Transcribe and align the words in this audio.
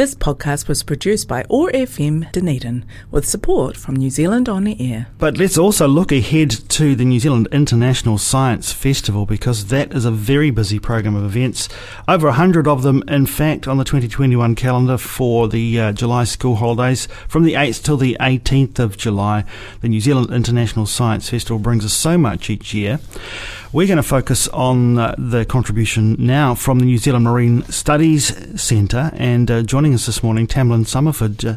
This 0.00 0.14
podcast 0.14 0.66
was 0.66 0.82
produced 0.82 1.28
by 1.28 1.44
OAR 1.50 1.70
FM 1.72 2.32
Dunedin 2.32 2.86
with 3.10 3.28
support 3.28 3.76
from 3.76 3.96
New 3.96 4.08
Zealand 4.08 4.48
On 4.48 4.66
Air. 4.66 5.08
But 5.18 5.36
let's 5.36 5.58
also 5.58 5.86
look 5.86 6.10
ahead 6.10 6.52
to 6.70 6.96
the 6.96 7.04
New 7.04 7.20
Zealand 7.20 7.48
International 7.52 8.16
Science 8.16 8.72
Festival 8.72 9.26
because 9.26 9.66
that 9.66 9.92
is 9.92 10.06
a 10.06 10.10
very 10.10 10.50
busy 10.50 10.78
program 10.78 11.16
of 11.16 11.24
events. 11.26 11.68
Over 12.08 12.28
100 12.28 12.66
of 12.66 12.82
them, 12.82 13.04
in 13.08 13.26
fact, 13.26 13.68
on 13.68 13.76
the 13.76 13.84
2021 13.84 14.54
calendar 14.54 14.96
for 14.96 15.48
the 15.48 15.78
uh, 15.78 15.92
July 15.92 16.24
school 16.24 16.56
holidays. 16.56 17.06
From 17.28 17.42
the 17.42 17.52
8th 17.52 17.82
till 17.82 17.98
the 17.98 18.16
18th 18.20 18.78
of 18.78 18.96
July, 18.96 19.44
the 19.82 19.88
New 19.90 20.00
Zealand 20.00 20.32
International 20.32 20.86
Science 20.86 21.28
Festival 21.28 21.58
brings 21.58 21.84
us 21.84 21.92
so 21.92 22.16
much 22.16 22.48
each 22.48 22.72
year. 22.72 23.00
We're 23.72 23.86
going 23.86 23.98
to 23.98 24.02
focus 24.02 24.48
on 24.48 24.98
uh, 24.98 25.14
the 25.16 25.44
contribution 25.44 26.16
now 26.18 26.56
from 26.56 26.80
the 26.80 26.86
New 26.86 26.98
Zealand 26.98 27.24
Marine 27.24 27.62
Studies 27.64 28.60
Centre 28.60 29.12
and 29.14 29.48
uh, 29.48 29.62
joining 29.62 29.89
us 29.94 30.06
this 30.06 30.22
morning, 30.22 30.46
Tamlyn 30.46 30.84
Somerford. 30.84 31.52
Uh, 31.52 31.56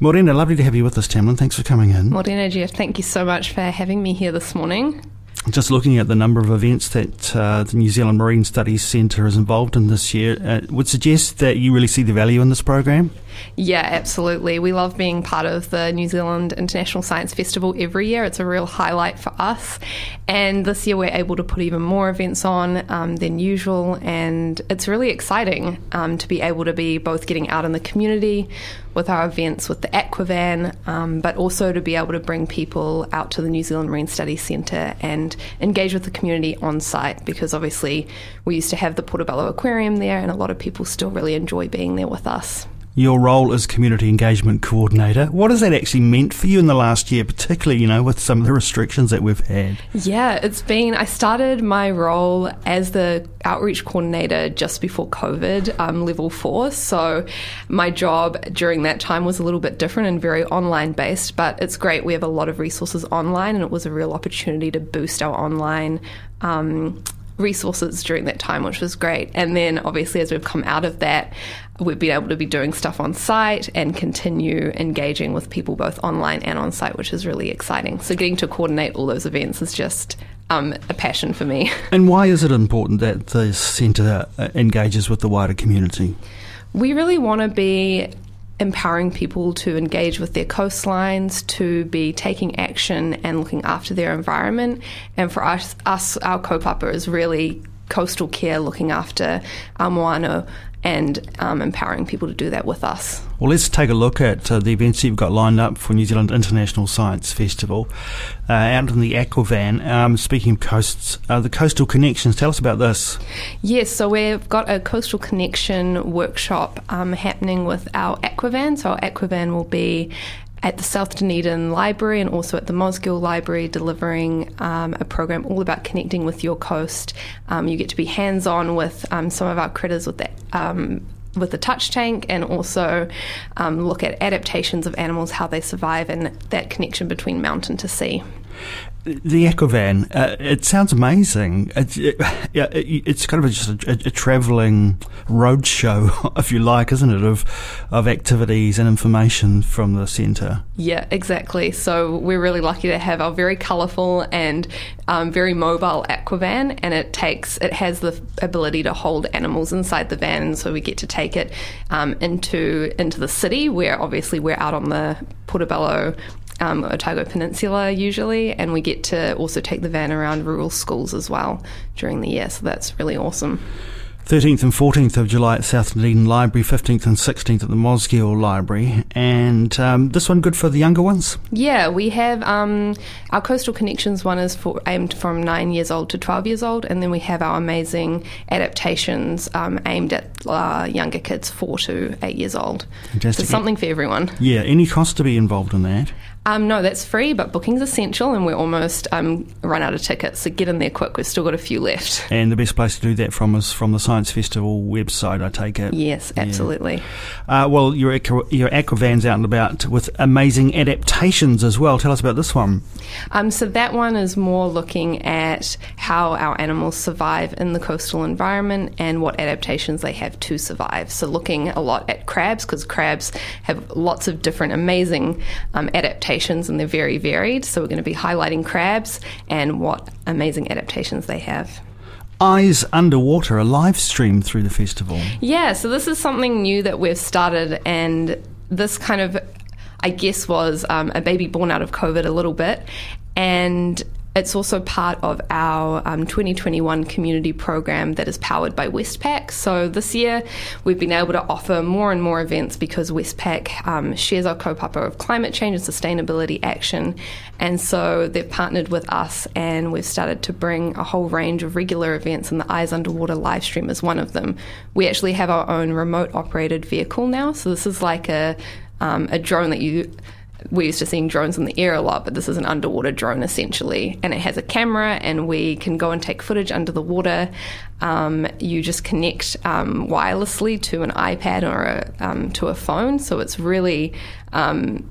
Morena, 0.00 0.34
lovely 0.34 0.56
to 0.56 0.62
have 0.62 0.74
you 0.74 0.84
with 0.84 0.98
us, 0.98 1.08
Tamlyn. 1.08 1.36
Thanks 1.36 1.56
for 1.56 1.62
coming 1.62 1.90
in. 1.90 2.10
Morena, 2.10 2.48
Jeff, 2.48 2.70
thank 2.70 2.98
you 2.98 3.04
so 3.04 3.24
much 3.24 3.52
for 3.52 3.62
having 3.62 4.02
me 4.02 4.12
here 4.12 4.32
this 4.32 4.54
morning. 4.54 5.04
Just 5.50 5.70
looking 5.70 5.98
at 5.98 6.08
the 6.08 6.14
number 6.14 6.40
of 6.40 6.50
events 6.50 6.88
that 6.90 7.36
uh, 7.36 7.64
the 7.64 7.76
New 7.76 7.90
Zealand 7.90 8.16
Marine 8.16 8.44
Studies 8.44 8.82
Centre 8.82 9.26
is 9.26 9.36
involved 9.36 9.76
in 9.76 9.88
this 9.88 10.14
year, 10.14 10.38
uh, 10.42 10.60
would 10.70 10.88
suggest 10.88 11.38
that 11.38 11.58
you 11.58 11.72
really 11.74 11.86
see 11.86 12.02
the 12.02 12.14
value 12.14 12.40
in 12.40 12.48
this 12.48 12.62
program. 12.62 13.10
Yeah, 13.56 13.82
absolutely. 13.82 14.58
We 14.58 14.72
love 14.72 14.96
being 14.96 15.22
part 15.22 15.44
of 15.44 15.68
the 15.70 15.92
New 15.92 16.08
Zealand 16.08 16.52
International 16.54 17.02
Science 17.02 17.34
Festival 17.34 17.74
every 17.76 18.08
year. 18.08 18.24
It's 18.24 18.40
a 18.40 18.46
real 18.46 18.64
highlight 18.64 19.18
for 19.18 19.32
us. 19.38 19.78
And 20.26 20.64
this 20.64 20.86
year 20.86 20.96
we're 20.96 21.10
able 21.12 21.36
to 21.36 21.44
put 21.44 21.62
even 21.62 21.82
more 21.82 22.08
events 22.08 22.44
on 22.44 22.90
um, 22.90 23.16
than 23.16 23.38
usual. 23.38 23.98
And 24.00 24.60
it's 24.70 24.88
really 24.88 25.10
exciting 25.10 25.78
um, 25.92 26.16
to 26.18 26.28
be 26.28 26.40
able 26.40 26.64
to 26.64 26.72
be 26.72 26.98
both 26.98 27.26
getting 27.26 27.48
out 27.48 27.64
in 27.64 27.72
the 27.72 27.80
community 27.80 28.48
with 28.94 29.10
our 29.10 29.26
events 29.26 29.68
with 29.68 29.80
the 29.80 29.88
Aquavan, 29.88 30.74
um, 30.86 31.20
but 31.20 31.36
also 31.36 31.72
to 31.72 31.80
be 31.80 31.96
able 31.96 32.12
to 32.12 32.20
bring 32.20 32.46
people 32.46 33.06
out 33.12 33.30
to 33.32 33.42
the 33.42 33.50
New 33.50 33.62
Zealand 33.62 33.90
Marine 33.90 34.06
Studies 34.06 34.42
Centre 34.42 34.94
and 35.00 35.34
engage 35.60 35.92
with 35.92 36.04
the 36.04 36.10
community 36.10 36.56
on 36.56 36.80
site 36.80 37.24
because 37.24 37.52
obviously 37.52 38.06
we 38.44 38.56
used 38.56 38.70
to 38.70 38.76
have 38.76 38.94
the 38.94 39.02
Portobello 39.02 39.48
Aquarium 39.48 39.96
there 39.96 40.18
and 40.18 40.30
a 40.30 40.34
lot 40.34 40.50
of 40.50 40.58
people 40.58 40.84
still 40.84 41.10
really 41.10 41.34
enjoy 41.34 41.68
being 41.68 41.96
there 41.96 42.08
with 42.08 42.26
us 42.26 42.66
your 42.96 43.18
role 43.18 43.52
as 43.52 43.66
community 43.66 44.08
engagement 44.08 44.62
coordinator. 44.62 45.26
What 45.26 45.50
has 45.50 45.60
that 45.60 45.72
actually 45.72 46.00
meant 46.00 46.32
for 46.32 46.46
you 46.46 46.60
in 46.60 46.66
the 46.66 46.74
last 46.74 47.10
year, 47.10 47.24
particularly, 47.24 47.80
you 47.80 47.88
know, 47.88 48.04
with 48.04 48.20
some 48.20 48.40
of 48.40 48.46
the 48.46 48.52
restrictions 48.52 49.10
that 49.10 49.20
we've 49.20 49.40
had? 49.40 49.78
Yeah, 49.92 50.34
it's 50.36 50.62
been, 50.62 50.94
I 50.94 51.04
started 51.04 51.60
my 51.60 51.90
role 51.90 52.50
as 52.64 52.92
the 52.92 53.28
outreach 53.44 53.84
coordinator 53.84 54.48
just 54.48 54.80
before 54.80 55.08
COVID, 55.08 55.78
um, 55.80 56.04
level 56.04 56.30
four. 56.30 56.70
So 56.70 57.26
my 57.68 57.90
job 57.90 58.40
during 58.52 58.84
that 58.84 59.00
time 59.00 59.24
was 59.24 59.40
a 59.40 59.42
little 59.42 59.60
bit 59.60 59.78
different 59.78 60.08
and 60.08 60.20
very 60.20 60.44
online 60.44 60.92
based, 60.92 61.34
but 61.34 61.60
it's 61.60 61.76
great. 61.76 62.04
We 62.04 62.12
have 62.12 62.22
a 62.22 62.28
lot 62.28 62.48
of 62.48 62.60
resources 62.60 63.04
online, 63.06 63.56
and 63.56 63.64
it 63.64 63.70
was 63.70 63.86
a 63.86 63.90
real 63.90 64.12
opportunity 64.12 64.70
to 64.70 64.78
boost 64.78 65.20
our 65.20 65.34
online. 65.34 66.00
Um, 66.42 67.02
resources 67.36 68.02
during 68.02 68.24
that 68.24 68.38
time, 68.38 68.62
which 68.62 68.80
was 68.80 68.94
great. 68.94 69.30
And 69.34 69.56
then 69.56 69.78
obviously, 69.80 70.20
as 70.20 70.30
we've 70.30 70.44
come 70.44 70.62
out 70.64 70.84
of 70.84 71.00
that, 71.00 71.32
we've 71.80 71.98
been 71.98 72.12
able 72.12 72.28
to 72.28 72.36
be 72.36 72.46
doing 72.46 72.72
stuff 72.72 73.00
on 73.00 73.14
site 73.14 73.68
and 73.74 73.96
continue 73.96 74.72
engaging 74.76 75.32
with 75.32 75.50
people 75.50 75.76
both 75.76 75.98
online 76.04 76.42
and 76.42 76.58
on 76.58 76.70
site, 76.72 76.96
which 76.96 77.12
is 77.12 77.26
really 77.26 77.50
exciting. 77.50 78.00
So, 78.00 78.14
getting 78.14 78.36
to 78.36 78.48
coordinate 78.48 78.94
all 78.94 79.06
those 79.06 79.26
events 79.26 79.60
is 79.62 79.72
just 79.72 80.16
um, 80.50 80.74
a 80.88 80.94
passion 80.94 81.32
for 81.32 81.44
me. 81.44 81.70
And 81.90 82.08
why 82.08 82.26
is 82.26 82.42
it 82.42 82.50
important 82.50 83.00
that 83.00 83.28
the 83.28 83.52
centre 83.52 84.26
uh, 84.38 84.48
engages 84.54 85.08
with 85.08 85.20
the 85.20 85.28
wider 85.28 85.54
community? 85.54 86.16
We 86.72 86.92
really 86.92 87.18
want 87.18 87.40
to 87.40 87.48
be 87.48 88.12
empowering 88.60 89.10
people 89.10 89.52
to 89.52 89.76
engage 89.76 90.20
with 90.20 90.34
their 90.34 90.44
coastlines, 90.44 91.46
to 91.48 91.84
be 91.86 92.12
taking 92.12 92.56
action 92.56 93.14
and 93.24 93.40
looking 93.40 93.62
after 93.64 93.94
their 93.94 94.14
environment. 94.14 94.82
And 95.16 95.32
for 95.32 95.44
us, 95.44 95.74
us 95.86 96.16
our 96.18 96.40
kaupapa 96.40 96.92
is 96.92 97.08
really 97.08 97.62
coastal 97.88 98.28
care, 98.28 98.58
looking 98.60 98.90
after 98.90 99.42
our 99.76 99.90
moana 99.90 100.46
and 100.84 101.26
um, 101.38 101.62
empowering 101.62 102.06
people 102.06 102.28
to 102.28 102.34
do 102.34 102.50
that 102.50 102.66
with 102.66 102.84
us. 102.84 103.22
Well, 103.40 103.50
let's 103.50 103.68
take 103.68 103.90
a 103.90 103.94
look 103.94 104.20
at 104.20 104.50
uh, 104.52 104.60
the 104.60 104.70
events 104.70 105.02
you've 105.02 105.16
got 105.16 105.32
lined 105.32 105.58
up 105.58 105.78
for 105.78 105.94
New 105.94 106.04
Zealand 106.04 106.30
International 106.30 106.86
Science 106.86 107.32
Festival 107.32 107.88
uh, 108.48 108.52
out 108.52 108.90
in 108.90 109.00
the 109.00 109.14
Aquavan. 109.14 109.84
Um, 109.84 110.16
speaking 110.16 110.52
of 110.52 110.60
coasts, 110.60 111.18
uh, 111.28 111.40
the 111.40 111.50
Coastal 111.50 111.86
Connections, 111.86 112.36
tell 112.36 112.50
us 112.50 112.58
about 112.58 112.78
this. 112.78 113.18
Yes, 113.62 113.90
so 113.90 114.08
we've 114.08 114.46
got 114.48 114.70
a 114.70 114.78
Coastal 114.78 115.18
Connection 115.18 116.12
workshop 116.12 116.80
um, 116.90 117.12
happening 117.14 117.64
with 117.64 117.88
our 117.94 118.18
Aquavan. 118.18 118.78
So, 118.78 118.90
our 118.90 119.00
Aquavan 119.00 119.52
will 119.52 119.64
be 119.64 120.10
at 120.64 120.78
the 120.78 120.82
South 120.82 121.14
Dunedin 121.14 121.70
Library 121.70 122.22
and 122.22 122.30
also 122.30 122.56
at 122.56 122.66
the 122.66 122.72
Mosgiel 122.72 123.20
Library, 123.20 123.68
delivering 123.68 124.52
um, 124.60 124.94
a 124.98 125.04
program 125.04 125.44
all 125.44 125.60
about 125.60 125.84
connecting 125.84 126.24
with 126.24 126.42
your 126.42 126.56
coast. 126.56 127.12
Um, 127.48 127.68
you 127.68 127.76
get 127.76 127.90
to 127.90 127.96
be 127.96 128.06
hands 128.06 128.46
on 128.46 128.74
with 128.74 129.04
um, 129.12 129.28
some 129.28 129.46
of 129.46 129.58
our 129.58 129.68
critters 129.68 130.06
with 130.06 130.18
the 130.18 130.30
um, 130.52 131.06
with 131.36 131.50
the 131.50 131.58
touch 131.58 131.90
tank 131.90 132.26
and 132.28 132.44
also 132.44 133.08
um, 133.56 133.80
look 133.80 134.02
at 134.04 134.22
adaptations 134.22 134.86
of 134.86 134.94
animals, 134.96 135.32
how 135.32 135.46
they 135.48 135.60
survive, 135.60 136.08
and 136.08 136.26
that 136.50 136.70
connection 136.70 137.08
between 137.08 137.42
mountain 137.42 137.76
to 137.76 137.88
sea 137.88 138.22
the 139.04 139.44
Aquavan, 139.46 140.14
uh, 140.14 140.36
it 140.40 140.64
sounds 140.64 140.92
amazing. 140.92 141.70
It, 141.76 141.96
it, 141.98 142.16
it's 142.54 143.26
kind 143.26 143.44
of 143.44 143.50
just 143.50 143.84
a, 143.84 143.90
a, 143.90 143.92
a 143.92 144.10
travelling 144.10 144.94
roadshow, 145.26 146.32
if 146.38 146.50
you 146.50 146.58
like, 146.58 146.90
isn't 146.90 147.10
it, 147.10 147.22
of 147.22 147.44
of 147.90 148.08
activities 148.08 148.78
and 148.78 148.88
information 148.88 149.62
from 149.62 149.94
the 149.94 150.06
centre? 150.06 150.62
Yeah, 150.76 151.06
exactly. 151.10 151.70
So 151.70 152.16
we're 152.16 152.40
really 152.40 152.62
lucky 152.62 152.88
to 152.88 152.98
have 152.98 153.20
our 153.20 153.32
very 153.32 153.56
colourful 153.56 154.26
and 154.32 154.66
um, 155.06 155.30
very 155.30 155.52
mobile 155.52 156.06
Aquavan, 156.08 156.78
and 156.82 156.94
it 156.94 157.12
takes 157.12 157.58
it 157.58 157.74
has 157.74 158.00
the 158.00 158.20
ability 158.40 158.82
to 158.84 158.94
hold 158.94 159.26
animals 159.34 159.72
inside 159.72 160.08
the 160.08 160.16
van, 160.16 160.56
so 160.56 160.72
we 160.72 160.80
get 160.80 160.98
to 160.98 161.06
take 161.06 161.36
it 161.36 161.52
um, 161.90 162.14
into 162.20 162.92
into 162.98 163.20
the 163.20 163.28
city, 163.28 163.68
where 163.68 164.00
obviously 164.00 164.40
we're 164.40 164.58
out 164.58 164.72
on 164.72 164.88
the 164.88 165.16
Portobello 165.46 166.14
um, 166.60 166.84
Otago 166.84 167.24
Peninsula 167.24 167.90
usually, 167.90 168.52
and 168.52 168.72
we 168.72 168.80
get 168.80 169.04
to 169.04 169.34
also 169.36 169.60
take 169.60 169.82
the 169.82 169.88
van 169.88 170.12
around 170.12 170.46
rural 170.46 170.70
schools 170.70 171.14
as 171.14 171.28
well 171.28 171.62
during 171.96 172.20
the 172.20 172.28
year. 172.28 172.50
So 172.50 172.64
that's 172.64 172.98
really 172.98 173.16
awesome. 173.16 173.60
13th 174.26 174.62
and 174.62 174.72
14th 174.72 175.18
of 175.18 175.28
July 175.28 175.56
at 175.56 175.64
South 175.64 175.92
Dunedin 175.92 176.24
Library, 176.24 176.64
15th 176.64 177.04
and 177.04 177.16
16th 177.16 177.62
at 177.62 177.68
the 177.68 177.76
Mosgiel 177.76 178.40
Library. 178.40 179.04
And 179.10 179.78
um, 179.78 180.08
this 180.10 180.30
one 180.30 180.40
good 180.40 180.56
for 180.56 180.70
the 180.70 180.78
younger 180.78 181.02
ones? 181.02 181.36
Yeah, 181.52 181.90
we 181.90 182.08
have 182.08 182.42
um, 182.42 182.94
our 183.30 183.42
Coastal 183.42 183.74
Connections 183.74 184.24
one 184.24 184.38
is 184.38 184.54
for, 184.56 184.80
aimed 184.86 185.12
from 185.12 185.42
9 185.42 185.72
years 185.72 185.90
old 185.90 186.08
to 186.10 186.18
12 186.18 186.46
years 186.46 186.62
old, 186.62 186.86
and 186.86 187.02
then 187.02 187.10
we 187.10 187.18
have 187.18 187.42
our 187.42 187.58
amazing 187.58 188.24
adaptations 188.50 189.50
um, 189.52 189.78
aimed 189.84 190.14
at 190.14 190.30
uh, 190.46 190.88
younger 190.90 191.18
kids 191.18 191.50
4 191.50 191.78
to 191.80 192.16
8 192.22 192.34
years 192.34 192.54
old. 192.54 192.86
Fantastic. 193.12 193.44
So 193.44 193.50
something 193.50 193.76
for 193.76 193.86
everyone. 193.86 194.30
Yeah, 194.40 194.62
any 194.62 194.86
cost 194.86 195.18
to 195.18 195.24
be 195.24 195.36
involved 195.36 195.74
in 195.74 195.82
that? 195.82 196.12
Um, 196.46 196.68
no, 196.68 196.82
that's 196.82 197.06
free, 197.06 197.32
but 197.32 197.52
booking's 197.52 197.80
essential, 197.80 198.34
and 198.34 198.44
we're 198.44 198.54
almost 198.54 199.08
um, 199.12 199.46
run 199.62 199.80
out 199.80 199.94
of 199.94 200.02
tickets. 200.02 200.40
So 200.40 200.50
get 200.50 200.68
in 200.68 200.78
there 200.78 200.90
quick. 200.90 201.16
We've 201.16 201.26
still 201.26 201.42
got 201.42 201.54
a 201.54 201.58
few 201.58 201.80
left. 201.80 202.30
And 202.30 202.52
the 202.52 202.56
best 202.56 202.76
place 202.76 202.96
to 202.96 203.00
do 203.00 203.14
that 203.14 203.32
from 203.32 203.54
is 203.54 203.72
from 203.72 203.92
the 203.92 203.98
Science 203.98 204.30
Festival 204.30 204.82
website. 204.82 205.42
I 205.42 205.48
take 205.48 205.78
it. 205.78 205.94
Yes, 205.94 206.34
absolutely. 206.36 206.96
Yeah. 207.48 207.64
Uh, 207.64 207.68
well, 207.68 207.94
your 207.94 208.12
your 208.50 208.68
Aquavan's 208.68 209.24
out 209.24 209.36
and 209.36 209.44
about 209.46 209.86
with 209.86 210.10
amazing 210.18 210.74
adaptations 210.76 211.64
as 211.64 211.78
well. 211.78 211.98
Tell 211.98 212.12
us 212.12 212.20
about 212.20 212.36
this 212.36 212.54
one. 212.54 212.82
Um, 213.30 213.50
so 213.50 213.64
that 213.66 213.94
one 213.94 214.14
is 214.14 214.36
more 214.36 214.68
looking 214.68 215.22
at 215.22 215.78
how 215.96 216.32
our 216.34 216.60
animals 216.60 216.96
survive 216.96 217.54
in 217.56 217.72
the 217.72 217.80
coastal 217.80 218.22
environment 218.22 218.94
and 218.98 219.22
what 219.22 219.40
adaptations 219.40 220.02
they 220.02 220.12
have 220.12 220.38
to 220.40 220.58
survive. 220.58 221.10
So 221.10 221.26
looking 221.26 221.70
a 221.70 221.80
lot 221.80 222.10
at 222.10 222.26
crabs 222.26 222.66
because 222.66 222.84
crabs 222.84 223.32
have 223.62 223.90
lots 223.92 224.28
of 224.28 224.42
different 224.42 224.74
amazing 224.74 225.42
um, 225.72 225.88
adaptations 225.94 226.33
adaptations, 226.34 226.68
and 226.68 226.78
they're 226.78 226.86
very 226.86 227.18
varied. 227.18 227.64
So 227.64 227.80
we're 227.80 227.88
going 227.88 227.98
to 227.98 228.02
be 228.02 228.14
highlighting 228.14 228.64
crabs 228.64 229.20
and 229.48 229.80
what 229.80 230.08
amazing 230.26 230.70
adaptations 230.70 231.26
they 231.26 231.38
have. 231.38 231.80
Eyes 232.40 232.84
Underwater, 232.92 233.58
a 233.58 233.64
live 233.64 233.96
stream 233.96 234.42
through 234.42 234.64
the 234.64 234.70
festival. 234.70 235.20
Yeah, 235.40 235.72
so 235.72 235.88
this 235.88 236.08
is 236.08 236.18
something 236.18 236.62
new 236.62 236.82
that 236.82 236.98
we've 236.98 237.16
started, 237.16 237.80
and 237.86 238.36
this 238.70 238.98
kind 238.98 239.20
of, 239.20 239.36
I 240.00 240.10
guess, 240.10 240.48
was 240.48 240.84
um, 240.88 241.12
a 241.14 241.20
baby 241.20 241.46
born 241.46 241.70
out 241.70 241.82
of 241.82 241.92
COVID 241.92 242.26
a 242.26 242.30
little 242.30 242.52
bit. 242.54 242.82
And 243.36 244.02
It's 244.36 244.56
also 244.56 244.80
part 244.80 245.20
of 245.22 245.40
our 245.48 246.02
um, 246.04 246.26
2021 246.26 247.04
community 247.04 247.52
program 247.52 248.14
that 248.14 248.26
is 248.26 248.36
powered 248.38 248.74
by 248.74 248.88
Westpac. 248.88 249.52
So 249.52 249.88
this 249.88 250.12
year 250.12 250.42
we've 250.82 250.98
been 250.98 251.12
able 251.12 251.34
to 251.34 251.42
offer 251.44 251.84
more 251.84 252.10
and 252.10 252.20
more 252.20 252.40
events 252.40 252.76
because 252.76 253.12
Westpac 253.12 253.86
um, 253.86 254.16
shares 254.16 254.44
our 254.44 254.56
kaupapa 254.56 255.06
of 255.06 255.18
climate 255.18 255.54
change 255.54 255.76
and 255.76 255.84
sustainability 255.84 256.58
action. 256.64 257.14
And 257.60 257.80
so 257.80 258.26
they've 258.26 258.50
partnered 258.50 258.88
with 258.88 259.08
us 259.08 259.46
and 259.54 259.92
we've 259.92 260.04
started 260.04 260.42
to 260.42 260.52
bring 260.52 260.96
a 260.96 261.04
whole 261.04 261.28
range 261.28 261.62
of 261.62 261.76
regular 261.76 262.16
events, 262.16 262.50
and 262.50 262.60
the 262.60 262.72
Eyes 262.72 262.92
Underwater 262.92 263.36
live 263.36 263.62
stream 263.62 263.88
is 263.88 264.02
one 264.02 264.18
of 264.18 264.32
them. 264.32 264.56
We 264.94 265.06
actually 265.06 265.34
have 265.34 265.48
our 265.48 265.70
own 265.70 265.92
remote 265.92 266.34
operated 266.34 266.84
vehicle 266.84 267.28
now. 267.28 267.52
So 267.52 267.70
this 267.70 267.86
is 267.86 268.02
like 268.02 268.28
a, 268.28 268.56
um, 269.00 269.28
a 269.30 269.38
drone 269.38 269.70
that 269.70 269.80
you 269.80 270.10
we're 270.70 270.86
used 270.86 270.98
to 271.00 271.06
seeing 271.06 271.28
drones 271.28 271.58
in 271.58 271.64
the 271.64 271.78
air 271.78 271.94
a 271.94 272.00
lot, 272.00 272.24
but 272.24 272.34
this 272.34 272.48
is 272.48 272.56
an 272.56 272.66
underwater 272.66 273.12
drone 273.12 273.42
essentially, 273.42 274.18
and 274.22 274.32
it 274.32 274.40
has 274.40 274.56
a 274.56 274.62
camera, 274.62 275.14
and 275.14 275.46
we 275.46 275.76
can 275.76 275.98
go 275.98 276.10
and 276.10 276.22
take 276.22 276.42
footage 276.42 276.72
under 276.72 276.92
the 276.92 277.02
water. 277.02 277.50
Um, 278.00 278.46
you 278.58 278.82
just 278.82 279.04
connect 279.04 279.56
um, 279.64 280.08
wirelessly 280.08 280.80
to 280.82 281.02
an 281.02 281.10
iPad 281.12 281.62
or 281.62 281.82
a, 281.82 282.14
um, 282.20 282.50
to 282.52 282.68
a 282.68 282.74
phone, 282.74 283.18
so 283.18 283.40
it's 283.40 283.58
really 283.58 284.12
um, 284.52 285.08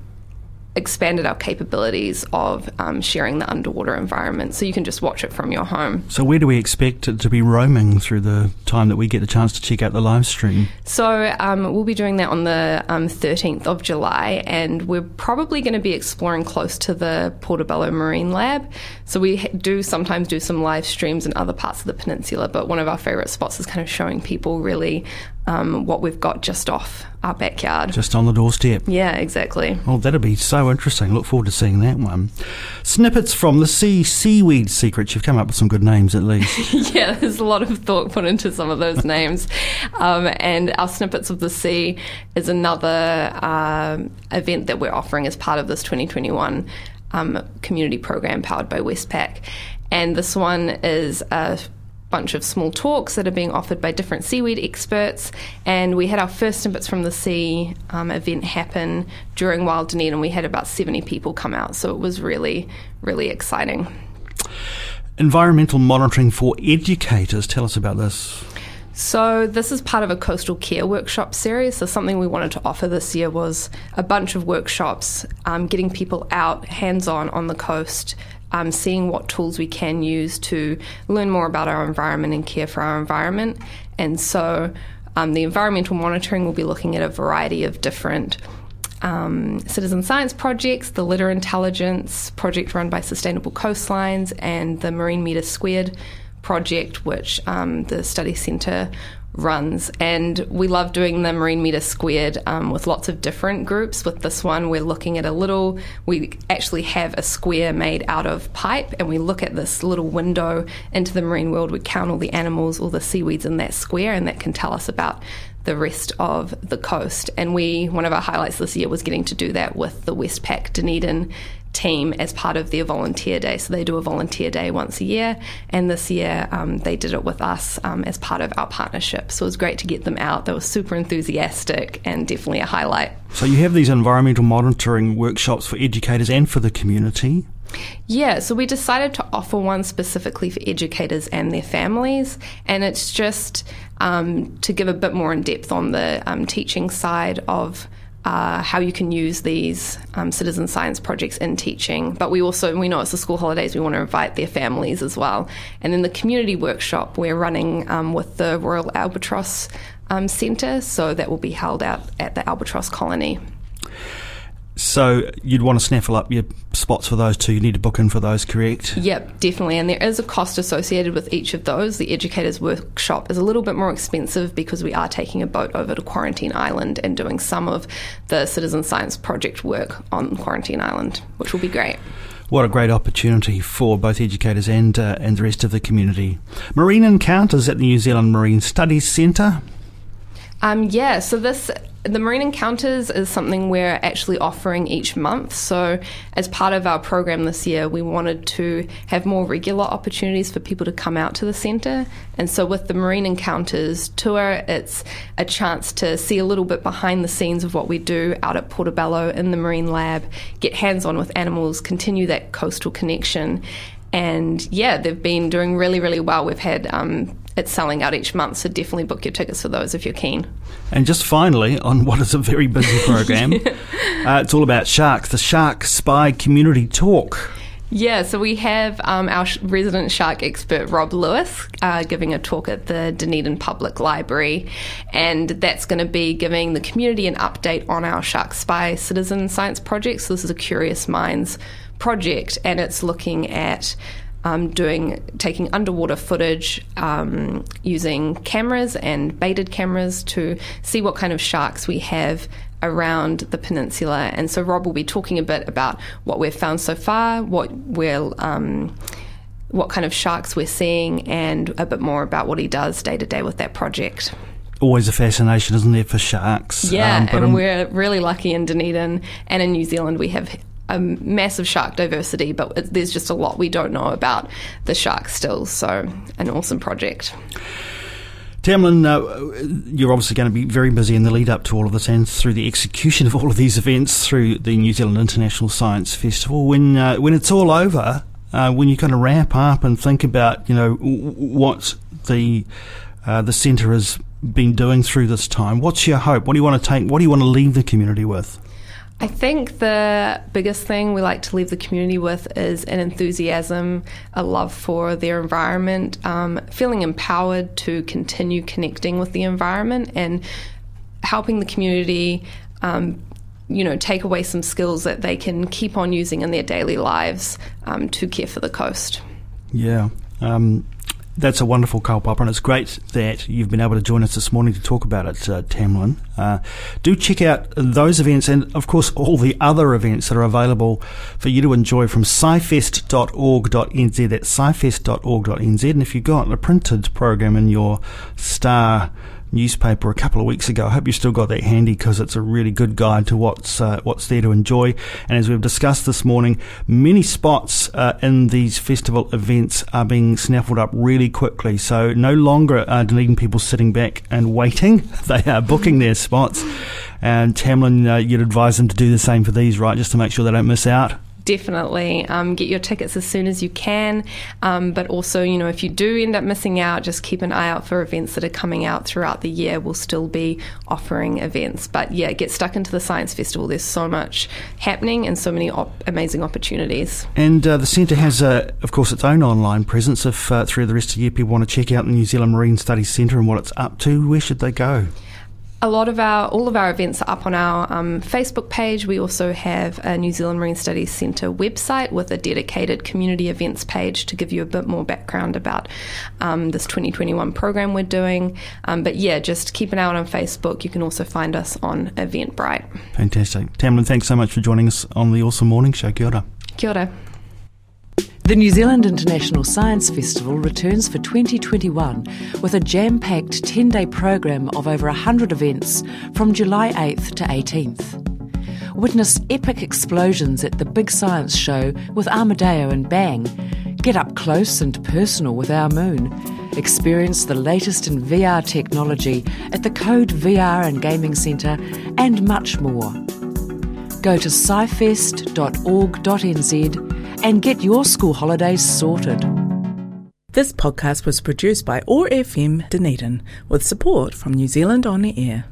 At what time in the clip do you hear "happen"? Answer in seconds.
58.44-59.08